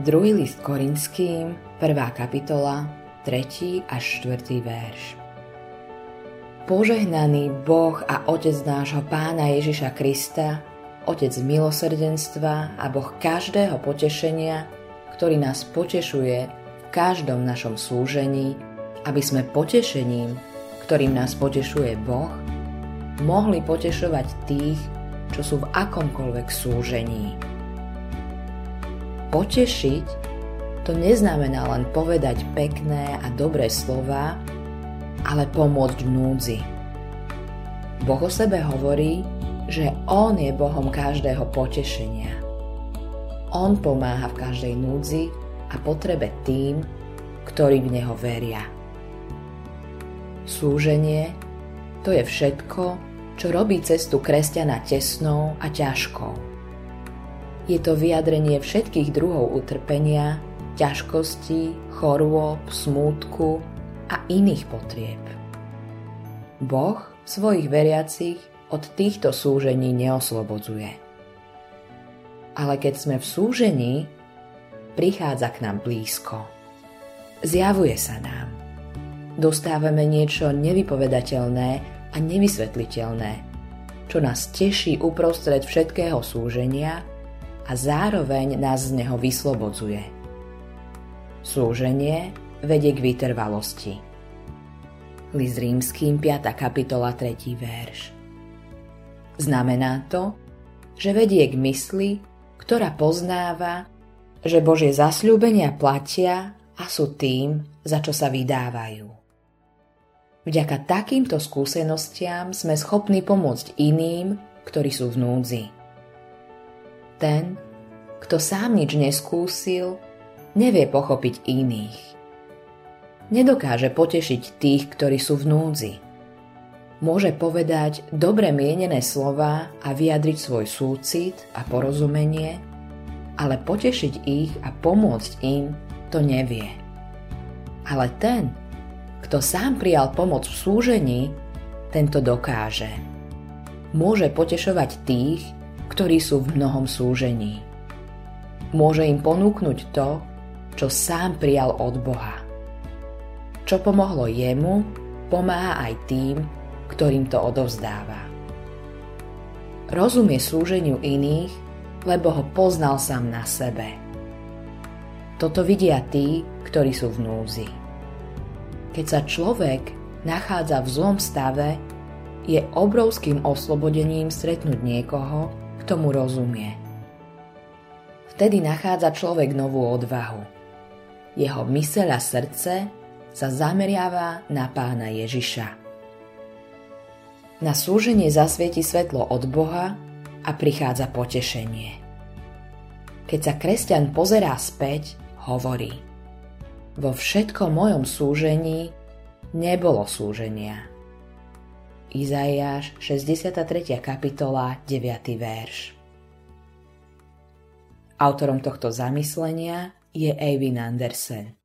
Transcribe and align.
Druhý 0.00 0.32
list 0.32 0.64
Korinským, 0.64 1.60
1. 1.76 2.16
kapitola, 2.16 2.88
3. 3.28 3.84
až 3.84 4.24
4. 4.24 4.64
verš. 4.64 5.12
Požehnaný 6.64 7.52
Boh 7.68 8.00
a 8.08 8.24
Otec 8.24 8.56
nášho 8.64 9.04
Pána 9.12 9.52
Ježiša 9.52 9.92
Krista, 9.92 10.64
Otec 11.04 11.36
milosrdenstva 11.44 12.80
a 12.80 12.84
Boh 12.88 13.12
každého 13.20 13.76
potešenia, 13.84 14.64
ktorý 15.20 15.36
nás 15.36 15.68
potešuje 15.68 16.48
v 16.48 16.84
každom 16.88 17.44
našom 17.44 17.76
súžení, 17.76 18.56
aby 19.04 19.20
sme 19.20 19.44
potešením, 19.52 20.32
ktorým 20.88 21.12
nás 21.12 21.36
potešuje 21.36 22.00
Boh, 22.08 22.32
mohli 23.20 23.60
potešovať 23.60 24.48
tých, 24.48 24.80
čo 25.36 25.44
sú 25.44 25.54
v 25.60 25.68
akomkoľvek 25.76 26.48
súžení. 26.48 27.49
Potešiť 29.30 30.06
to 30.82 30.90
neznamená 30.90 31.70
len 31.70 31.86
povedať 31.94 32.42
pekné 32.58 33.14
a 33.22 33.30
dobré 33.30 33.70
slova, 33.70 34.34
ale 35.22 35.46
pomôcť 35.54 36.02
v 36.02 36.10
núdzi. 36.10 36.58
Boh 38.02 38.18
o 38.18 38.26
sebe 38.26 38.58
hovorí, 38.58 39.22
že 39.70 39.94
On 40.10 40.34
je 40.34 40.50
Bohom 40.50 40.90
každého 40.90 41.46
potešenia. 41.54 42.34
On 43.54 43.78
pomáha 43.78 44.26
v 44.34 44.38
každej 44.42 44.74
núdzi 44.74 45.30
a 45.70 45.78
potrebe 45.78 46.34
tým, 46.42 46.82
ktorí 47.46 47.86
v 47.86 48.02
Neho 48.02 48.18
veria. 48.18 48.66
Súženie 50.42 51.30
to 52.02 52.10
je 52.10 52.26
všetko, 52.26 52.98
čo 53.38 53.46
robí 53.54 53.78
cestu 53.78 54.18
kresťana 54.18 54.82
tesnou 54.82 55.54
a 55.62 55.70
ťažkou 55.70 56.59
je 57.70 57.78
to 57.78 57.94
vyjadrenie 57.94 58.58
všetkých 58.58 59.14
druhov 59.14 59.54
utrpenia, 59.54 60.42
ťažkostí, 60.74 61.94
chorôb, 61.94 62.58
smútku 62.66 63.62
a 64.10 64.18
iných 64.26 64.66
potrieb. 64.66 65.22
Boh 66.58 66.98
svojich 67.22 67.70
veriacich 67.70 68.42
od 68.74 68.82
týchto 68.98 69.30
súžení 69.30 69.94
neoslobodzuje. 69.94 70.90
Ale 72.58 72.74
keď 72.74 72.94
sme 72.98 73.16
v 73.22 73.26
súžení, 73.26 73.94
prichádza 74.98 75.54
k 75.54 75.62
nám 75.62 75.78
blízko. 75.86 76.42
Zjavuje 77.46 77.94
sa 77.94 78.18
nám. 78.18 78.50
Dostávame 79.38 80.04
niečo 80.10 80.50
nevypovedateľné 80.50 81.70
a 82.10 82.16
nevysvetliteľné, 82.18 83.32
čo 84.10 84.18
nás 84.18 84.50
teší 84.50 84.98
uprostred 84.98 85.62
všetkého 85.62 86.18
súženia 86.20 87.06
a 87.70 87.78
zároveň 87.78 88.58
nás 88.58 88.90
z 88.90 88.98
neho 88.98 89.14
vyslobodzuje. 89.14 90.02
Súženie 91.46 92.34
vedie 92.66 92.90
k 92.90 92.98
vytrvalosti. 92.98 93.94
List 95.38 95.62
rímským 95.62 96.18
5. 96.18 96.50
kapitola 96.58 97.14
3. 97.14 97.30
verš. 97.54 98.10
Znamená 99.38 100.02
to, 100.10 100.34
že 100.98 101.14
vedie 101.14 101.46
k 101.46 101.54
mysli, 101.62 102.18
ktorá 102.58 102.90
poznáva, 102.98 103.86
že 104.42 104.58
Božie 104.58 104.90
zasľúbenia 104.90 105.78
platia 105.78 106.58
a 106.74 106.84
sú 106.90 107.14
tým, 107.14 107.62
za 107.86 108.02
čo 108.02 108.10
sa 108.10 108.34
vydávajú. 108.34 109.06
Vďaka 110.42 110.76
takýmto 110.90 111.38
skúsenostiam 111.38 112.50
sme 112.50 112.74
schopní 112.74 113.22
pomôcť 113.22 113.78
iným, 113.78 114.34
ktorí 114.66 114.90
sú 114.90 115.14
v 115.14 115.22
núdzi. 115.22 115.79
Ten, 117.20 117.60
kto 118.24 118.40
sám 118.40 118.80
nič 118.80 118.96
neskúsil, 118.96 120.00
nevie 120.56 120.88
pochopiť 120.88 121.44
iných. 121.44 121.98
Nedokáže 123.28 123.92
potešiť 123.92 124.42
tých, 124.56 124.88
ktorí 124.88 125.20
sú 125.20 125.36
v 125.36 125.44
núdzi. 125.44 125.94
Môže 127.04 127.36
povedať 127.36 128.08
dobre 128.08 128.50
mienené 128.56 129.04
slova 129.04 129.68
a 129.84 129.88
vyjadriť 129.92 130.36
svoj 130.36 130.64
súcit 130.64 131.36
a 131.52 131.60
porozumenie, 131.64 132.56
ale 133.36 133.60
potešiť 133.60 134.14
ich 134.24 134.52
a 134.64 134.72
pomôcť 134.72 135.32
im 135.44 135.76
to 136.08 136.24
nevie. 136.24 136.72
Ale 137.84 138.08
ten, 138.16 138.48
kto 139.24 139.44
sám 139.44 139.76
prijal 139.76 140.12
pomoc 140.16 140.48
v 140.48 140.56
súžení, 140.56 141.22
tento 141.92 142.24
dokáže. 142.24 142.90
Môže 143.92 144.32
potešovať 144.32 144.90
tých, 145.04 145.42
ktorí 145.90 146.22
sú 146.22 146.46
v 146.46 146.56
mnohom 146.56 146.86
súžení. 146.86 147.60
Môže 148.70 149.02
im 149.02 149.18
ponúknuť 149.18 149.78
to, 149.90 150.22
čo 150.78 150.86
sám 150.86 151.36
prijal 151.42 151.74
od 151.74 151.98
Boha. 151.98 152.38
Čo 153.66 153.82
pomohlo 153.82 154.30
jemu, 154.30 154.86
pomáha 155.28 155.90
aj 155.90 155.94
tým, 156.06 156.36
ktorým 156.90 157.26
to 157.26 157.38
odovzdáva. 157.38 158.30
Rozumie 159.90 160.38
súženiu 160.38 161.02
iných, 161.02 161.50
lebo 162.06 162.30
ho 162.30 162.46
poznal 162.54 162.96
sám 162.96 163.28
na 163.28 163.42
sebe. 163.42 163.98
Toto 165.36 165.66
vidia 165.66 165.98
tí, 166.14 166.46
ktorí 166.70 166.94
sú 166.94 167.10
v 167.10 167.26
núzi. 167.26 167.68
Keď 168.94 169.04
sa 169.06 169.20
človek 169.26 169.82
nachádza 170.22 170.82
v 170.82 170.88
zlom 170.88 171.16
stave, 171.18 171.74
je 172.46 172.62
obrovským 172.74 173.42
oslobodením 173.46 174.30
stretnúť 174.30 174.78
niekoho, 174.82 175.50
kto 175.80 175.96
mu 175.96 176.12
rozumie. 176.12 176.76
Vtedy 178.36 178.60
nachádza 178.60 179.12
človek 179.12 179.52
novú 179.52 179.84
odvahu. 179.88 180.44
Jeho 181.36 181.62
myseľ 181.64 182.08
a 182.12 182.20
srdce 182.20 182.74
sa 183.30 183.48
zameriava 183.48 184.44
na 184.50 184.66
pána 184.68 185.12
Ježiša. 185.12 185.68
Na 187.60 187.76
súženie 187.76 188.32
zasvieti 188.32 188.80
svetlo 188.80 189.28
od 189.28 189.44
Boha 189.48 189.92
a 190.40 190.50
prichádza 190.56 191.08
potešenie. 191.12 192.00
Keď 193.28 193.40
sa 193.40 193.54
kresťan 193.60 194.10
pozerá 194.10 194.56
späť, 194.56 195.14
hovorí 195.46 195.94
Vo 196.98 197.14
všetkom 197.14 197.70
mojom 197.70 198.02
súžení 198.02 198.90
nebolo 199.54 200.02
súženia 200.08 200.89
Izaiáš 202.10 202.90
63. 202.98 204.02
kapitola 204.02 204.74
9. 204.82 205.38
verš. 205.38 205.94
Autorom 208.18 208.58
tohto 208.58 208.90
zamyslenia 208.90 209.94
je 210.10 210.34
Eivin 210.34 210.82
Andersen. 210.82 211.59